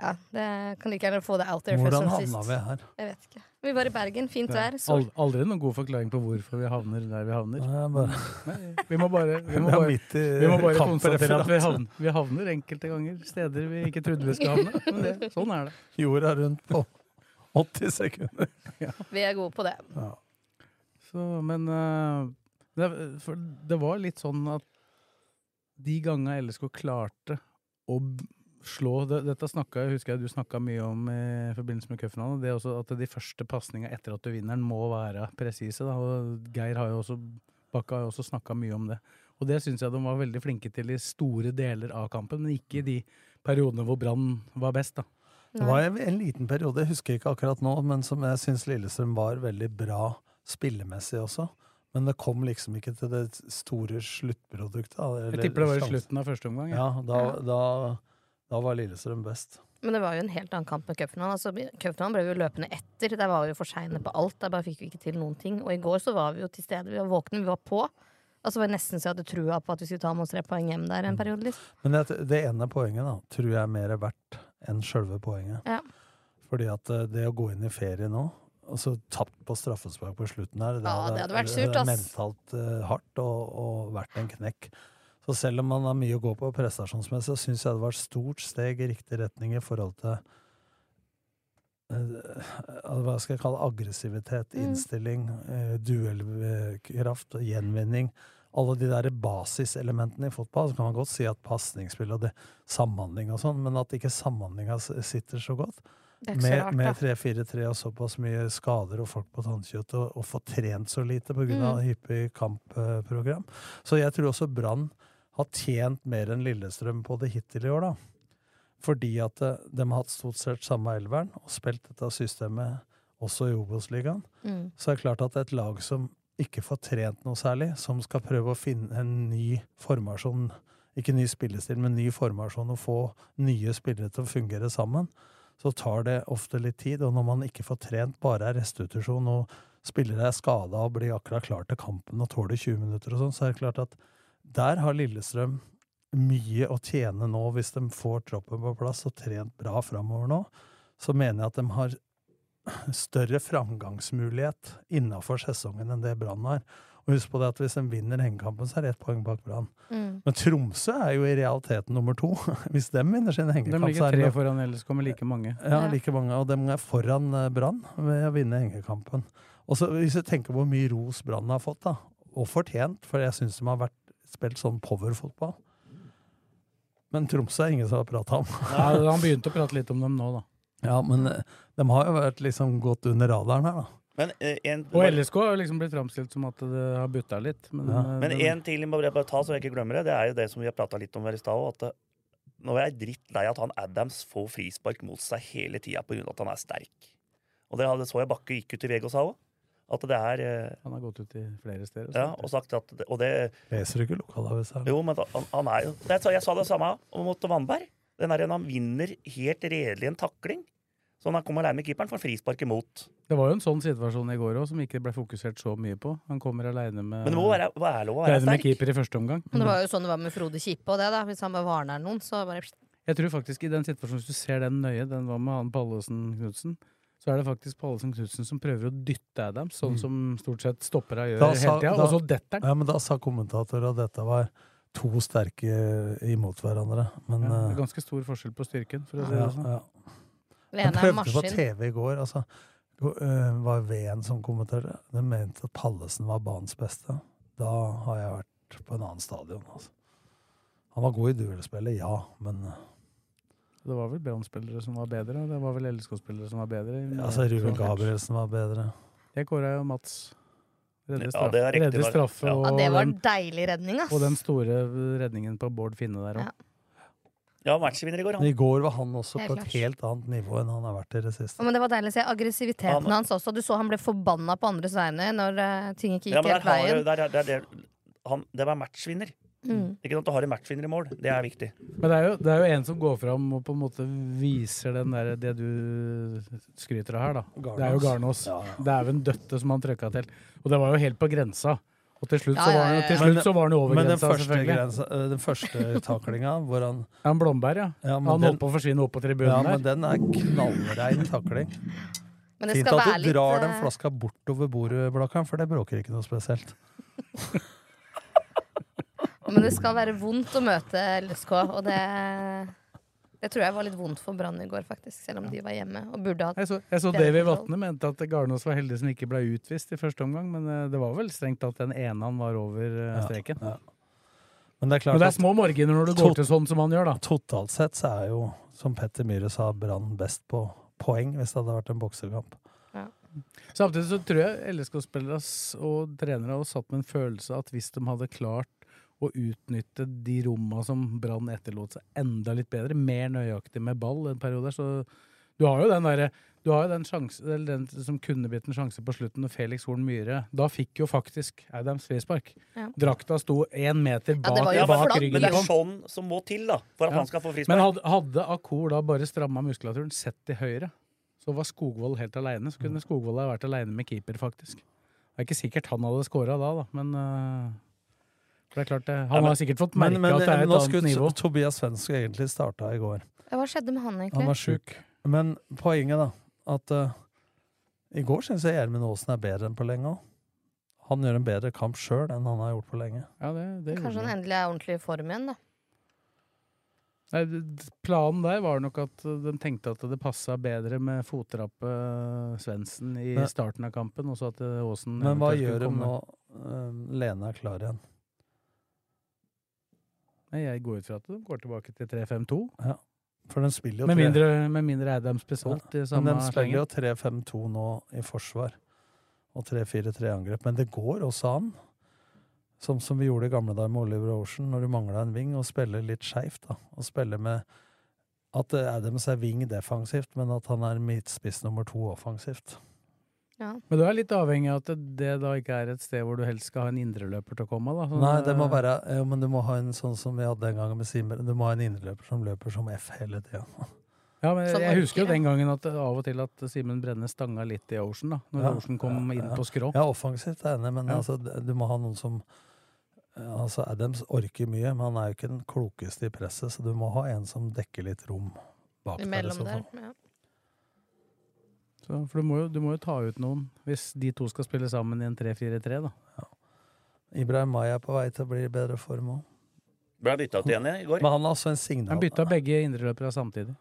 [0.00, 0.44] Ja, det
[0.80, 2.84] kan like gjerne få det out there Hvordan først som havna vi her?
[3.00, 3.42] Jeg vet ikke.
[3.60, 4.28] Vi var i Bergen.
[4.32, 4.76] Fint vær.
[4.80, 5.02] Sol.
[5.20, 7.66] aldri noen god forklaring på hvorfor vi havner der vi havner.
[7.66, 11.40] Nei, bare- Nei, vi må bare, vi må bare, midt i vi må bare konstatere
[11.42, 14.82] at vi havner, vi havner enkelte ganger steder vi ikke trodde vi skulle havne.
[14.88, 15.76] Men det, sånn er det.
[16.00, 16.82] Jorda rundt på
[17.60, 18.50] 80 sekunder.
[19.12, 19.76] Vi er gode på det.
[19.98, 20.10] Ja.
[21.10, 22.26] Så, men eh,
[22.80, 22.90] det,
[23.20, 23.36] for
[23.68, 24.64] det var litt sånn at
[25.80, 27.36] de gangene LSK klarte
[27.90, 28.00] å
[28.66, 32.40] slå det, Dette snakka, husker jeg du snakka mye om i forbindelse med cupfinalen.
[32.42, 35.86] Det er også at de første pasningene etter at du vinner den, må være presise.
[35.86, 37.18] da, og Geir har jo også
[37.70, 38.96] Bakka har jo også snakka mye om det.
[39.38, 42.56] Og det syns jeg de var veldig flinke til i store deler av kampen, men
[42.56, 42.96] ikke i de
[43.46, 44.98] periodene hvor Brann var best.
[44.98, 45.06] da.
[45.54, 48.66] Det var en, en liten periode, jeg husker ikke akkurat nå, men som jeg syns
[48.70, 50.12] Lillestrøm var veldig bra
[50.46, 51.48] spillemessig også.
[51.94, 54.98] Men det kom liksom ikke til det store sluttproduktet.
[54.98, 56.70] Jeg eller tipper det var i slutten av første omgang.
[56.70, 57.62] Ja, da, da,
[58.50, 59.60] da var Lillestrøm best.
[59.80, 61.36] Men det var jo en helt annen kamp med cupfinalen.
[61.38, 63.14] Altså, cupfinalen ble vi jo løpende etter.
[63.16, 64.36] Der var vi jo for seine på alt.
[64.42, 65.62] Der bare fikk vi ikke til noen ting.
[65.64, 66.90] Og i går så var vi jo til stede.
[66.92, 67.86] Vi var våkne, vi var på.
[68.40, 70.32] Altså det var nesten så jeg hadde trua på at vi skulle ta med oss
[70.32, 71.44] tre poeng hjem der en periode.
[71.48, 71.72] Liksom.
[71.84, 74.38] Men det, det ene poenget da, tror jeg er mer verdt
[74.70, 75.68] enn sjølve poenget.
[75.68, 75.80] Ja.
[76.50, 78.24] Fordi at eh, det å gå inn i ferie nå,
[78.70, 81.88] og så tapt på straffespark på slutten her, det, Ja, det hadde vært surt, ass.
[81.88, 84.70] mentalt uh, hardt og, og vært en knekk.
[85.26, 87.92] Så selv om man har mye å gå på prestasjonsmessig, så syns jeg det var
[87.94, 90.16] et stort steg i riktig retning i forhold til
[91.90, 92.48] eh,
[93.04, 94.62] hva skal jeg kalle aggressivitet, Mm.
[94.64, 98.10] innstilling, eh, duellkraft, gjenvinning.
[98.54, 100.70] Alle de der basiselementene i fotball.
[100.70, 102.32] Så kan man godt si at pasningsspill og det,
[102.66, 105.78] samhandling og sånn, men at ikke samhandlinga sitter så godt.
[106.26, 110.40] Så rart, med 3-4-3 og såpass mye skader og folk på tannkjøtt, og, og få
[110.44, 111.76] trent så lite pga.
[111.76, 111.78] Mm.
[111.86, 113.44] hyppig kampprogram.
[113.84, 114.90] Så jeg tror også Brann
[115.40, 117.92] har tjent mer enn Lillestrøm på det hittil i år, da.
[118.80, 122.80] Fordi at eh, de har hatt stort sett samme elveren og spilt dette systemet
[123.20, 124.22] også i Obos-ligaen.
[124.42, 124.70] Mm.
[124.80, 126.08] Så er det klart at et lag som
[126.40, 130.48] ikke får trent noe særlig, som skal prøve å finne en ny formasjon,
[130.96, 133.00] ikke ny spillestil, men ny formasjon, og få
[133.44, 135.10] nye spillere til å fungere sammen,
[135.60, 137.04] så tar det ofte litt tid.
[137.04, 139.52] Og når man ikke får trent, bare er restitusjon, og
[139.86, 143.36] spillere er skada og blir akkurat klar til kampen og tåler 20 minutter og sånn,
[143.36, 143.94] så er det klart at
[144.42, 145.60] der har Lillestrøm
[146.16, 150.44] mye å tjene nå, hvis de får troppen på plass og trent bra framover nå.
[151.00, 151.98] Så mener jeg at de har
[152.94, 156.64] større framgangsmulighet innafor sesongen enn det Brann har.
[157.06, 159.40] Og husk på det at hvis de vinner hengekampen, så er det ett poeng bak
[159.46, 159.70] Brann.
[159.88, 160.20] Mm.
[160.26, 162.34] Men Tromsø er jo i realiteten nummer to.
[162.74, 165.54] Hvis de vinner sin hengekamp, så ligger er det tre foran LSK med like mange.
[165.58, 166.36] ja, like mange.
[166.36, 169.24] Og de er foran eh, Brann ved å vinne hengekampen.
[169.70, 171.96] Og så Hvis du tenker på hvor mye ros Brann har fått, da,
[172.36, 173.96] og fortjent, for jeg syns de har vært,
[174.32, 175.54] spilt sånn powerfotball
[177.12, 178.50] Men Tromsø er ingen som har prata om.
[178.76, 180.42] Ja, han begynte å prate litt om dem nå, da.
[180.86, 181.40] Ja, men eh,
[181.76, 183.86] de har jo vært liksom gått under radaren her, da.
[184.20, 187.66] Men eh, en, Og LSK har liksom blitt framstilt som at det har butta litt.
[187.72, 188.00] Men, Ja.
[188.04, 190.06] eh, Men en til jeg må bare ta, så jeg ikke glemmer det.
[190.10, 191.82] Det er jo det som vi har prata litt om her i stad òg.
[191.82, 191.96] At
[192.62, 196.22] nå er jeg drittlei at han Adams får frispark mot seg hele tida pga.
[196.28, 197.10] at han er sterk.
[197.70, 199.34] Og det så jeg Bakke gikk ut i VG og sa òg.
[199.90, 202.14] At det er eh, Han har gått ut i flere steder.
[202.14, 204.84] Ja, og sagt at det, Og det Leser du ikke lokalavisa?
[204.86, 207.40] Jo, men da- han, han er jo det, er- Jeg sa det samme om mot
[207.50, 207.88] Vannberg.
[208.20, 210.62] Den er en han vinner helt redelig en takling.
[211.20, 213.08] Så han kommer aleine med keeperen, får frispark imot.
[213.28, 215.96] Det var jo en sånn situasjon i går òg, som ikke ble fokusert så mye
[216.00, 216.14] på.
[216.28, 218.62] Han kommer aleine med, Men det må være, være lov å være alene med sterk.
[218.62, 219.42] keeper i første omgang.
[219.52, 221.20] Men det var jo sånn det var med Frode Kippe og det, da.
[221.28, 222.62] Hvis han bare varner noen, så bare
[223.10, 225.70] Jeg tror faktisk i den situasjonen, hvis du ser den nøye, den var med han
[225.70, 226.78] Pallesen Knutsen,
[227.20, 230.00] så er det faktisk Pallesen Knutsen som prøver å dytte Adams, sånn Mm.
[230.00, 232.68] som stort sett stoppera gjør sa, hele tida, da- og så detter han.
[232.70, 234.48] Ja, men da sa kommentatoren at dette var
[234.94, 237.10] to sterke imot hverandre.
[237.28, 239.54] Men Ja, det eh, er ganske stor forskjell på styrken, for å si ja, det
[239.54, 239.64] sånn.
[239.64, 239.80] ja.
[240.72, 241.42] Det Jeg prøvde på.
[241.54, 242.16] TV i går.
[242.18, 242.44] altså
[243.02, 244.98] øh, var Ven som kommenterte.
[245.12, 247.20] De mente at Pallesen var banens beste.
[247.58, 247.64] Da
[248.06, 249.62] har jeg vært på en annen stadion.
[249.74, 249.88] Altså.
[250.94, 252.72] Han var god i duellspillet, ja, men øh,
[253.86, 256.98] Det var vel Brann-spillere som var bedre, og det var vel LSK-spillere som var bedre.
[257.16, 258.92] Ja, altså, Ruben Gabrielsen var bedre.
[259.36, 260.34] Jeg kåra jo Mats.
[261.08, 262.54] Redde Ja, straffe, det er riktig, redde var- straffe ja.
[262.54, 264.12] og, Ja, det var en deilig redning, ass.
[264.12, 264.76] og den store
[265.22, 266.44] redningen på Bård Finne der òg.
[266.44, 266.50] Ja.
[267.66, 268.44] Ja, matchvinner i går, Han.
[268.46, 271.20] I går var han også på et helt annet nivå enn han har vært i
[271.26, 271.58] det siste.
[271.58, 273.52] Ja, men det var deilig å se aggressiviteten Han- hans også.
[273.52, 276.64] Du så han ble forbanna på andres vegne når uh, ting ikke gikk ja, helt
[276.64, 277.04] veien.
[277.04, 277.66] der, er- der, der,
[278.26, 279.28] han, det var matchvinner.
[279.60, 279.98] Mm.
[280.00, 281.10] Ikke sant, Du har en matchvinner i mål.
[281.20, 281.66] Det er viktig.
[281.98, 284.06] Men det er, jo, det er jo en som går fram og på en måte
[284.40, 286.40] viser den der, det du
[286.80, 287.44] skryter av her, da.
[287.76, 288.46] Det er jo Garnås.
[288.48, 288.74] Ja, ja.
[288.80, 290.30] Det er jo en døtte som han trøkka til.
[290.64, 291.76] Og det var jo helt på grensa.
[292.20, 293.78] Og til slutt, Ja, så, ja, var han, til slutt men, så var han jo
[293.80, 294.74] over Men den grensa, første, selvfølgelig.
[294.76, 297.86] grensa, øh, den første taklinga, hvor han Ja, Blomberg, ja.
[298.04, 299.70] ja, Han den, holdt på å forsvinne opp på tribunen ja, der.
[299.78, 301.72] men den er knallrein takling.
[302.60, 305.48] Men det Fint skal at være du litt drar den eh, flaska bortover bordet, Blakkaren,
[305.48, 306.74] for det bråker ikke noe spesielt.
[309.50, 311.98] Men det skal være vondt å møte LSK, og det
[313.40, 315.16] Det tror jeg var litt vondt for Brann i går, faktisk.
[315.24, 317.40] Selv om de var hjemme og burde hatt Jeg så, jeg så Davy.
[317.46, 320.82] Vatne mente at Garnås var heldig som ikke ble utvist i første omgang, men eh,
[320.92, 323.62] det var vel strengt tatt den ene han var over eh, Ja, streken.
[323.64, 323.78] ja.
[324.80, 326.66] Men det er klart Men det er at små marginer når du går til sånn
[326.68, 327.14] som han gjør, da.
[327.20, 328.42] totalt sett så er jo,
[328.76, 330.62] som Petter Myhre sa, Brann best på
[331.00, 332.56] poeng hvis det hadde vært en boksekamp.
[333.76, 335.36] Samtidig så tror jeg LSK-spillere
[335.86, 338.79] og trenere har satt med en følelse at hvis de hadde klart
[339.20, 344.30] å utnytte de romma som Brann etterlot seg, enda litt bedre, mer nøyaktig med ball
[344.32, 345.04] en periode, så
[345.60, 346.30] du har jo den derre
[346.60, 349.52] du har jo den, sjanse, eller den som kunne blitt en sjanse på slutten, når
[349.54, 352.50] Felix Horn Myhre Da fikk jo faktisk Adams frispark.
[352.76, 352.90] Ja.
[353.00, 355.32] Drakta sto én meter Ja, bak, det var Ja, men, flatt, ryggen.
[355.38, 357.16] men det er sånn som må til da for at Ja.
[357.22, 360.90] han skal få Men hadde, hadde Akor da bare stramma muskulaturen, sett til høyre,
[361.42, 362.68] så var Skogvold helt aleine.
[362.70, 364.76] Så kunne Skogvold ha vært aleine med keeper, faktisk.
[364.76, 367.70] Det er ikke sikkert han hadde scora da, da, men øh,
[368.74, 369.16] det er klart det.
[369.32, 371.30] Han har sikkert fått merke men at det er et nå annet skulle nivå.
[371.34, 373.24] Tobias Svensk skulle egentlig starta i går.
[373.50, 374.38] Hva skjedde med han, egentlig?
[374.38, 374.92] Han var sjuk.
[375.26, 376.28] Men poenget, da,
[376.76, 377.16] at uh,
[378.14, 380.20] i går syns jeg Gjermund Aasen er bedre enn på lenge òg.
[381.10, 383.24] Han gjør en bedre kamp sjøl enn han har gjort på lenge.
[383.42, 384.36] Ja, det, det Kanskje han han.
[384.38, 385.56] endelig er ordentlig i form igjen, da.
[387.30, 387.44] Nei,
[388.02, 391.90] planen der var nok at øh, de tenkte at det passa bedre med fotrappe
[392.62, 396.14] Svendsen i Men- starten av kampen, og så at Aasen Men hva gjør de nå?
[396.58, 396.88] Eh,
[397.22, 398.00] Lene er klar igjen.
[400.52, 402.60] Jeg går ut fra at de går tilbake til 3-5-2.
[402.84, 402.96] Ja.
[403.50, 406.46] For den spiller jo Med mindre, med mindre Adams blir solgt i Men samme de
[406.46, 407.44] spiller slengen.
[407.44, 407.86] jo 3-5-2 nå
[408.18, 408.74] i forsvar.
[409.54, 410.64] Og 3-4-3 angrep.
[410.64, 411.70] Men det går også an,
[412.78, 415.54] som, som vi gjorde i gamle dager med Oliver Ocean, når du mangla en ving,
[415.58, 416.70] å spille litt skeivt.
[416.70, 417.64] Og spille med
[418.54, 422.78] at eh, Adams er ving defensivt, men at han er midtspiss nummer to offensivt.
[423.60, 423.74] Ja.
[423.92, 426.46] Men du er litt avhengig av at det, da ikke er et sted hvor du
[426.48, 427.92] helst skal ha en indreløper til å komme?
[427.98, 428.06] da.
[428.08, 430.64] Sånn, Nei, det må være Jo, men du må ha en sånn som vi hadde
[430.64, 431.44] den gangen med Simen.
[431.44, 433.66] Du må ha en indreløper som løper som F hele tida.
[434.40, 437.66] Ja, men jeg husker jo den gangen at av og til at Simen Brenne stanga
[437.68, 438.40] litt i Ocean, da.
[438.56, 439.92] Når Ja, Ocean kom ja, inn på skrå.
[439.92, 441.18] Ja, offensivt er enig, men Ja.
[441.20, 442.40] altså, du må ha noen som
[443.36, 446.90] Altså, Adams orker mye, men han er jo ikke den klokeste i presset, så du
[446.98, 448.50] må ha en som dekker litt rom
[449.06, 449.24] bak der.
[449.24, 449.84] i Imellom så der.
[449.94, 450.10] Ja.
[452.10, 454.66] Så, for du må, jo, du må jo ta ut noen hvis de to skal
[454.66, 456.48] spille sammen i en 3-4-3, da.
[457.38, 459.44] Ibrahim Maya er på vei til å bli i bedre form òg.
[460.20, 461.22] Ble bytta ut igjen i går.
[461.22, 462.10] Men han er også en signal.
[462.16, 463.76] Han bytta begge indreløpere samtidig.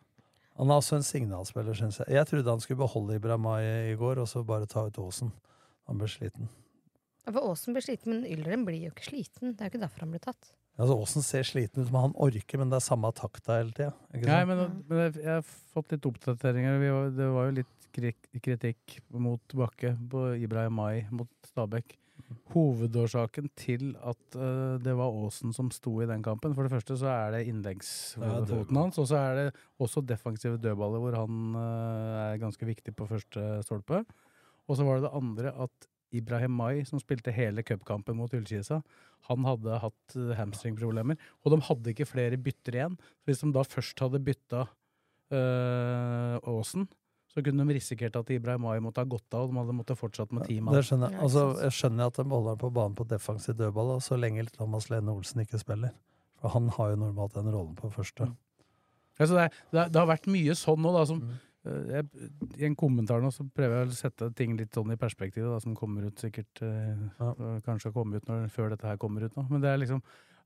[0.59, 2.13] Han er også en signalspiller, syns jeg.
[2.13, 5.33] Jeg trodde han skulle beholde Ibrahim Maya i går, og så bare ta ut Aasen.
[5.89, 6.51] Han ble sliten.
[7.25, 9.55] Ja, For Aasen blir sliten, men Ylren blir jo ikke sliten.
[9.55, 10.53] Det er jo ikke derfor han blir tatt.
[10.79, 13.91] Altså, Aasen ser sliten ut, men han orker, men det er samme takta hele tida.
[14.13, 16.79] Nei, men, men jeg, har fått litt oppdateringer.
[16.79, 21.97] Vi var, det var jo litt kritikk mot Bakke på Ibrahim Mai mot Stabæk.
[22.53, 26.97] Hovedårsaken til at uh, det var Aasen som sto i den kampen For det første
[26.99, 28.75] så er det Ja, innleggsfoten dødball.
[28.75, 29.45] hans, og så er det
[29.79, 34.03] også defensive dødballer hvor han uh, er ganske viktig på første stolpe.
[34.67, 38.81] Og så var det det andre at Ibrahim Mai, som spilte hele cupkampen mot Ullkisa,
[39.29, 41.19] han hadde hatt øh, hamstringproblemer.
[41.43, 42.95] Og de hadde ikke flere bytter igjen.
[42.97, 44.63] Så hvis de da først hadde bytta
[45.33, 46.87] øh, Aasen,
[47.29, 49.99] så kunne de risikert at Ibrahim Mai måtte ha gått av, og de hadde måttet
[49.99, 50.73] fortsatt med ti mann.
[50.73, 51.21] Det skjønner jeg.
[51.27, 55.13] Altså, jeg skjønner at de holder på banen på defensiv dødball, så lenge Thomas Lene
[55.13, 55.93] Olsen ikke spiller.
[56.41, 58.29] For han har jo normalt den rollen på første.
[58.31, 58.37] Mm.
[59.19, 61.35] Altså, det, er, det, det har vært mye sånn nå, da, som Mm.
[61.67, 62.29] eh, jeg,
[62.61, 65.57] I en kommentar nå så prøver jeg å sette ting litt sånn i perspektiv, da,
[65.59, 67.33] som kommer ut sikkert eh, ja.
[67.65, 69.43] Kanskje kommer ut når, før dette her kommer ut nå.
[69.51, 69.99] Men det er liksom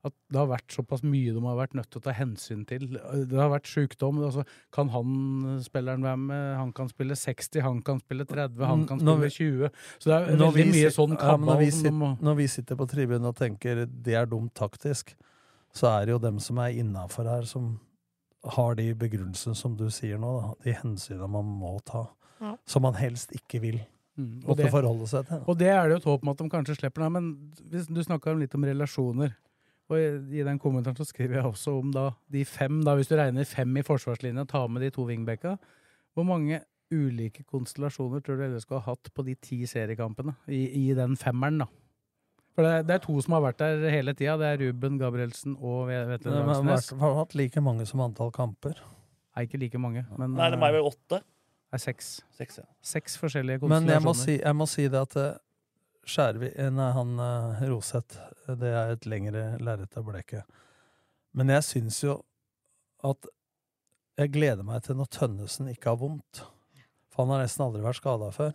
[0.04, 2.86] at det har vært såpass mye de har vært nødt til å ta hensyn til.
[2.92, 4.20] Det har vært sykdom.
[4.26, 6.42] Altså, kan han spilleren være med?
[6.60, 9.70] Han kan spille 60, han kan spille 30, han kan spille 20.
[9.98, 12.50] Så det er veldig vi mye sånn ja, når, vi som sit, må når vi
[12.56, 15.14] sitter på tribunen og tenker det er dumt taktisk,
[15.74, 17.74] så er det jo dem som er innafor her, som
[18.54, 20.52] har de begrunnelsene som du sier nå, da.
[20.66, 22.06] de hensynene man må ta.
[22.42, 22.56] Ja.
[22.68, 23.80] Som man helst ikke vil
[24.16, 25.42] Mm, og det- seg til.
[25.46, 27.12] Og det er det jo et håp om at de kanskje slipper det.
[27.12, 29.34] Men hvis du snakka litt om relasjoner.
[29.92, 33.16] Og i, den kommentaren så skriver jeg også om da de fem, da hvis du
[33.20, 35.56] regner fem i forsvarslinja, ta med de to wingbacka.
[36.16, 36.62] Hvor mange
[36.94, 41.58] ulike konstellasjoner tror du LSK har hatt på de ti seriekampene i, i den femmeren,
[41.64, 41.66] da?
[42.54, 44.36] For det er, det er to som har vært der hele tida.
[44.38, 46.92] Det er Ruben Gabrielsen og Ve- Vetle De Langsnes.
[46.92, 48.78] vært- har hatt like mange som antall kamper.
[49.34, 50.04] Nei, ikke like mange.
[50.16, 51.18] Men, Nei, det er vel åtte?
[51.18, 52.20] Det er seks.
[52.38, 52.64] Seks, ja.
[52.80, 54.24] Seks forskjellige Men jeg må, konstellasjoner.
[54.24, 55.34] si, jeg må si det at eh,
[56.08, 58.18] Skjærvik Nei, han uh, Roseth,
[58.60, 60.44] det er et lengre lerret av bleket.
[61.34, 62.18] Men jeg syns jo
[63.04, 63.26] at
[64.20, 66.44] Jeg gleder meg til når Tønnesen ikke har vondt.
[67.10, 68.52] For han har nesten aldri vært skada før.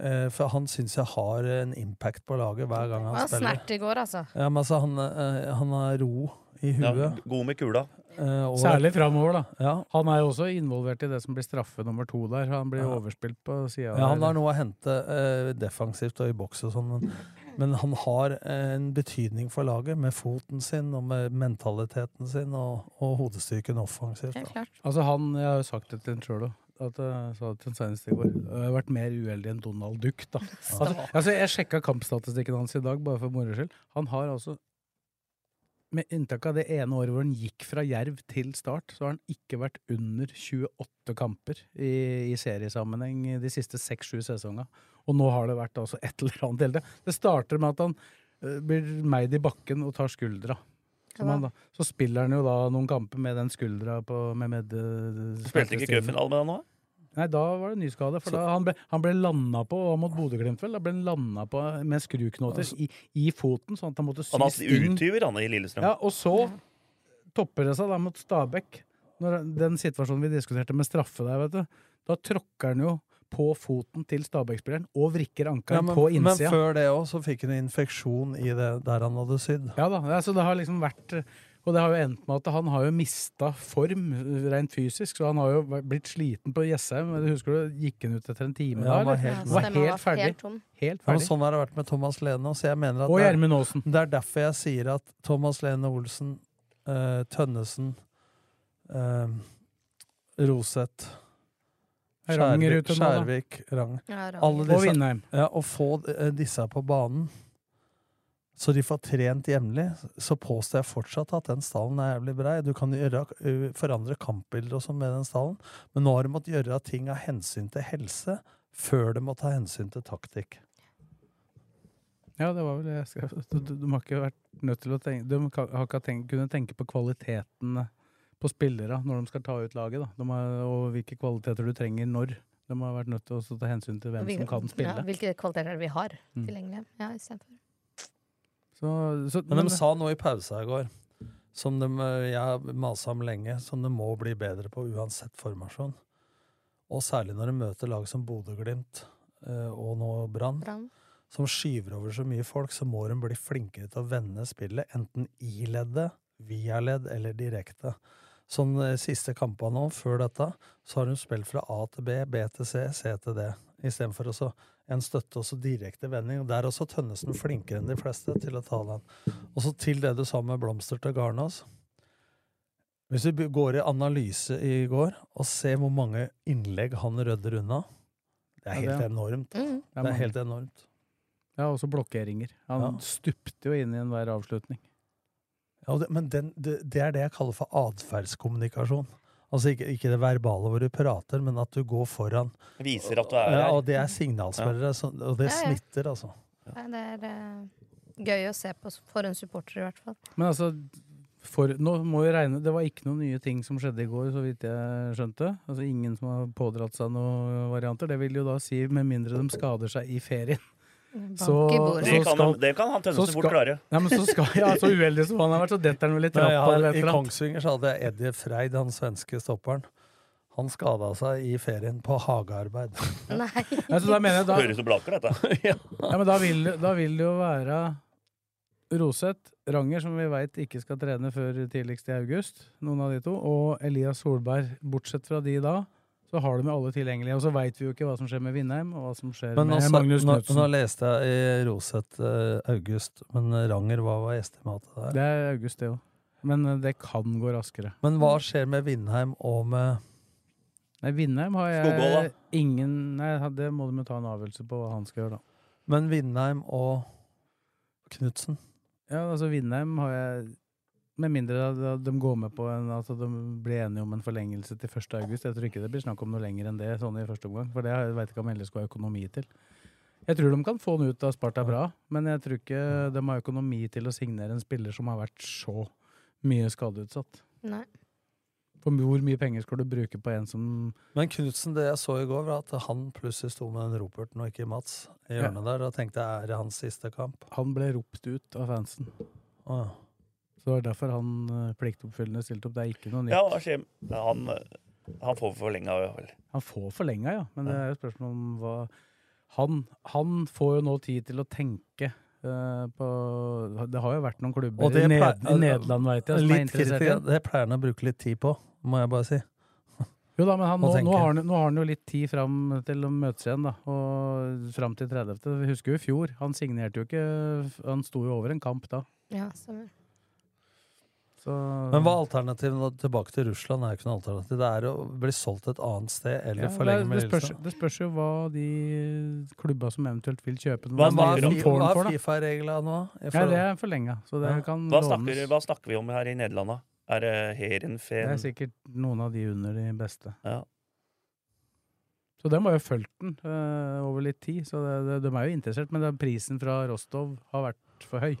[0.00, 3.54] Eh, for han syns jeg har en impact på laget hver gang Han han spiller.
[3.54, 4.24] snert i går, altså.
[4.34, 6.30] Ja, men altså, han, eh, han har ro
[6.62, 6.92] i Ja,
[7.28, 7.86] god med kula.
[8.18, 9.44] Eh, og- Særlig framover, da.
[9.60, 9.74] Ja.
[9.94, 12.46] Han er jo også involvert i det som blir straffe nummer to der.
[12.50, 16.32] Han blir overspilt på sida Ja, han har noe å hente eh, defensivt og i
[16.36, 17.12] boks og sånn, men,
[17.56, 22.52] men han har eh, en betydning for laget med foten sin og med mentaliteten sin
[22.52, 24.36] og, og hodestyrken offensivt.
[24.84, 26.58] Altså han, Jeg har jo sagt det til ham sjøl òg.
[26.80, 28.30] At jeg sa det til han senest i går.
[28.32, 30.24] Jeg har vært mer uheldig enn Donald Duck.
[30.32, 30.40] da.
[30.80, 33.70] Altså, altså, jeg sjekka kampstatistikken hans i dag, bare for moro skyld.
[33.96, 34.56] Han har altså
[35.96, 39.14] med unntak av det ene året hvor han gikk fra Jerv til Start, så har
[39.14, 41.92] han ikke vært under 28 kamper i,
[42.30, 44.68] i seriesammenheng de siste seks-sju sesongene.
[45.08, 46.84] Og nå har det vært altså et eller annet hele det.
[47.06, 50.58] Det starter med at han uh, blir meid i bakken og tar skuldra.
[51.20, 54.74] Da, så spiller han jo da noen kamper med den skuldra på med, med,
[55.50, 56.60] Spilte ikke cupfinale med han nå?
[57.18, 58.20] Nei, da var det nyskade.
[58.22, 60.76] For da, han ble, han ble landa på og mot Bodø-Glimt, vel.
[60.76, 62.86] Da ble han landa på med skruknoter i,
[63.18, 64.94] i foten, sånn at han måtte sy Han har sting.
[65.24, 65.86] han i Lillestrøm.
[65.88, 66.36] Ja, og så
[67.36, 68.82] topper det seg da mot Stabæk.
[69.20, 71.80] Når den situasjonen vi diskuterte med straffe der, vet du.
[72.08, 72.96] Da tråkker han jo
[73.30, 77.44] på foten til Stabæk-spilleren og vrikker ankelen ja, på men før det òg, så fikk
[77.46, 79.68] han infeksjon i det der han hadde sydd.
[79.78, 81.20] Ja da, altså det har liksom vært
[81.70, 84.08] Og det har jo endt med at han har jo mista form
[84.50, 87.12] rent fysisk, så han har jo blitt sliten på Jessheim.
[87.28, 88.96] Husker du, gikk han ut etter en time Ja, da?
[88.98, 90.24] han var helt- var helt var ferdig.
[90.26, 90.62] helt.
[90.80, 93.20] Helt Ja, sånn har det vært med Thomas Lene også, så jeg mener at Og
[93.20, 93.82] er- Gjermund Aasen.
[93.86, 96.38] Det er derfor jeg sier at Thomas Lene Olsen,
[96.88, 97.94] uh, Tønnesen,
[98.92, 99.28] uh,
[100.38, 101.06] Roseth
[102.30, 102.86] Skjærvik.
[102.94, 104.00] Skjærvik, Rang.
[104.08, 105.22] Ja, Alle disse, Og Vindheim.
[105.34, 107.28] Ja, å få eh, disse på banen,
[108.60, 109.86] så de får trent jevnlig,
[110.20, 112.56] så påstår jeg fortsatt at den stallen er jævlig brei.
[112.66, 113.22] Du kan gjøre,
[113.78, 115.56] forandre kampbilder og sånn med den stallen,
[115.94, 118.36] men nå har de måttet gjøre ting av hensyn til helse
[118.76, 120.58] før de må ta hensyn til taktikk.
[122.40, 123.32] Ja, det var vel det jeg skrev.
[123.52, 126.52] Du, du, de har ikke vært nødt til å tenke De har ikke tenkt, kunnet
[126.52, 127.82] tenke på kvaliteten
[128.40, 130.00] på spillere når de skal ta ut laget.
[130.00, 130.08] Da.
[130.16, 132.36] De har, og hvilke kvaliteter du trenger når.
[132.70, 134.94] De har vært nødt til å ta hensyn til hvem Hvil- som kan spille.
[134.96, 136.46] Ja, hvilke kvaliteter er vi har Mm.
[136.46, 136.84] tilgjengelig?
[137.00, 137.56] Ja, istedenfor.
[138.80, 138.90] Så,
[139.32, 140.86] så, Men de sa noe i pausa i går,
[141.52, 141.88] som de,
[142.30, 145.92] jeg har masa om lenge, som de må bli bedre på uansett formasjon.
[146.90, 149.04] Og særlig når de møter lag som Bodø-Glimt
[149.46, 150.88] ø, og nå Brann.
[151.30, 154.90] Som skyver over så mye folk, så må de bli flinkere til å vende spillet,
[154.96, 156.16] enten i leddet,
[156.48, 157.92] via ledd eller direkte.
[158.50, 160.48] Sånn eh, siste kampene nå, før dette,
[160.82, 163.46] så har de spilt fra A til B, B til C, C til D.
[163.82, 164.50] Istedenfor også
[164.92, 166.40] en støtte også direkte vending.
[166.42, 169.04] Og Der er også Tønnesen flinkere enn de fleste til å ta den.
[169.54, 171.62] Og så til det du sa med Blomster til Garnås.
[173.10, 177.80] Hvis vi går i analyse i går og ser hvor mange innlegg han rydder unna,
[178.62, 179.54] det er Ja, helt enormt.
[179.56, 179.80] Mm.
[179.96, 180.84] Det er helt enormt.
[181.58, 182.50] Ja, også blokkeringer.
[182.68, 182.90] Han Ja.
[183.00, 184.78] stupte jo inn i enhver avslutning.
[185.88, 189.06] Ja, det, men den, det, det er det jeg kaller for atferdskommunikasjon.
[189.50, 192.52] Altså ikke, ikke det verbale hvor du prater, men at du går foran.
[192.78, 193.66] Viser at du er ja.
[193.74, 195.60] Og det er signalspillere, så, og det Ja, ja.
[195.64, 196.30] smitter, altså.
[196.70, 196.84] Ja.
[196.86, 197.64] Det er uh,
[198.30, 200.14] gøy å se på for en supporter, i hvert fall.
[200.36, 200.70] Men altså,
[201.50, 204.28] for, nå må vi regne Det var ikke noen nye ting som skjedde i går,
[204.34, 205.54] så vidt jeg skjønte.
[205.66, 208.10] Altså Ingen som har pådratt seg noen varianter.
[208.12, 210.60] Det vil jo da si, med mindre de skader seg i ferien,
[211.10, 211.54] Så.
[211.70, 213.78] Det så kan, skal- han- det kan han Tønnesen fort klare.
[213.90, 216.28] Ja, men så, skal, ja, så uheldig som han har vært, så detter han vel
[216.28, 216.82] i Nei, jeg trappa.
[216.86, 217.02] har, I.
[217.08, 219.82] Kongsvinger så hadde jeg Eddie Freid, han svenske stopperen.
[220.58, 222.94] Han skada seg i ferien på hagearbeid.
[223.30, 223.48] Nei.
[223.88, 225.58] Ja, så da mener jeg da, Høres jo blaker, dette.
[225.70, 225.74] ja,
[226.16, 227.80] men da vil, da vil det jo være
[229.00, 233.20] Roseth, Ranger, som vi veit ikke skal trene før tidligst i august, noen av de
[233.22, 234.72] to, og Elias Solberg.
[234.82, 235.76] Bortsett fra de da,
[236.30, 237.36] så har du med alle tilgjengelige.
[237.36, 239.56] Og så veit vi jo ikke hva som skjer med Vindheim, og hva som skjer
[239.58, 240.60] Men med også, Magnus nå, Knutsen.
[240.60, 245.16] nå leste jeg i Roseth eh, August, men Ranger, hva var estimatet der?
[245.16, 245.98] Det er august, det òg.
[246.50, 247.92] Men eh, det kan gå raskere.
[248.06, 250.06] Men hva skjer med Vindheim og med
[251.00, 252.26] Nei, Vindheim har jeg Skogål,
[252.58, 255.44] ingen Nei, det må de ta en avgjørelse på hva han skal gjøre, da.
[255.90, 257.06] Men Vindheim og
[258.12, 258.58] Knutsen?
[259.10, 260.42] Ja, altså Vindheim har jeg
[261.20, 263.28] Med mindre de går med på en, altså de
[263.64, 265.18] blir enige om en forlengelse til 1.
[265.20, 265.44] august.
[265.44, 267.68] Jeg tror ikke det blir snakk om noe lenger enn det sånn i første omgang.
[267.74, 269.48] For det veit ikke om LSK har økonomi til.
[270.28, 272.82] Jeg tror de kan få den ut av Sparta bra, men jeg tror ikke
[273.14, 275.86] de har økonomi til å signere en spiller som har vært så
[276.46, 277.40] mye skadeutsatt.
[277.68, 277.84] Nei.
[278.80, 280.62] For hvor mye penger skal du bruke på en som
[281.16, 284.40] Men Knutsen, det jeg så i går, var at han plutselig sto med den roperten
[284.40, 285.84] og ikke Mats i hjørnet der.
[285.84, 287.44] og tenkte er det hans siste kamp?
[287.56, 289.10] Han ble ropt ut av fansen.
[289.66, 289.90] Å, ja.
[290.60, 292.74] Så det var derfor han eh, pliktoppfyllende stilte opp.
[292.76, 293.32] Det er ikke noe nytt.
[293.34, 293.84] Ja, hva skjer?
[294.10, 294.42] Ja, Han,
[295.24, 296.32] han får forlenga, vel.
[296.52, 297.44] Han får forlenga, ja.
[297.56, 298.74] Men det er jo spørsmål om hva
[299.56, 303.06] han, han får jo nå tid til å tenke eh, på
[303.90, 306.62] Det har jo vært noen klubber Og i, Ned, i Nederland, veit jeg, som er
[306.68, 308.54] interessert i det pleier han å bruke litt tid på,
[308.86, 309.40] må jeg bare si.
[310.38, 312.60] Jo da, men han, nå, nå, har han, nå har han jo litt tid fram
[312.86, 313.74] til å møtes igjen, da.
[313.90, 315.42] Og fram til 30.
[315.64, 316.36] Vi husker jo i fjor.
[316.38, 317.24] Han signerte jo ikke
[317.90, 319.02] Han sto jo over en kamp da.
[319.34, 319.90] Ja, stemmer.
[321.40, 321.54] Så
[321.88, 323.84] Men hva er alternativet tilbake til Russland?
[323.86, 324.58] er jo ikke noe alternativ.
[324.60, 327.54] Det er å bli solgt et annet sted eller Ja, det, forlenge med det, spørs,
[327.64, 328.66] det spørs jo hva de
[329.62, 332.10] klubba som eventuelt vil kjøpe den, Hva, hva er, er.
[332.12, 332.98] Fifa-reglene nå?
[333.24, 334.58] Ja, det er forlenga, så Ja.
[334.60, 336.78] Hva snakker, hva snakker vi om her i Nederland, da?
[337.10, 340.34] Er det Det er sikkert noen av de under de beste.
[340.44, 340.60] Ja.
[342.40, 345.48] Så de har jo fulgt den øh, over litt tid, så det, det, de er
[345.48, 345.92] jo interessert.
[345.92, 348.36] Men prisen fra Rostov har vært for høy.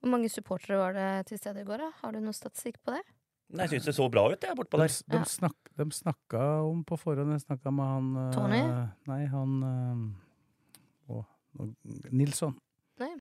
[0.00, 1.82] Hvor mange supportere var det til stede i går?
[1.84, 1.90] da?
[2.00, 3.02] Har du noe statistikk på det?
[3.50, 5.18] Nei, Jeg syns det så bra ut, jeg, bortpå De, der.
[5.18, 8.60] de, snak, de snakka om på forhånd Jeg snakka med han Tony?
[8.62, 8.84] Tony?
[9.10, 11.24] Nei, han uh, å,
[12.14, 12.54] Nilsson.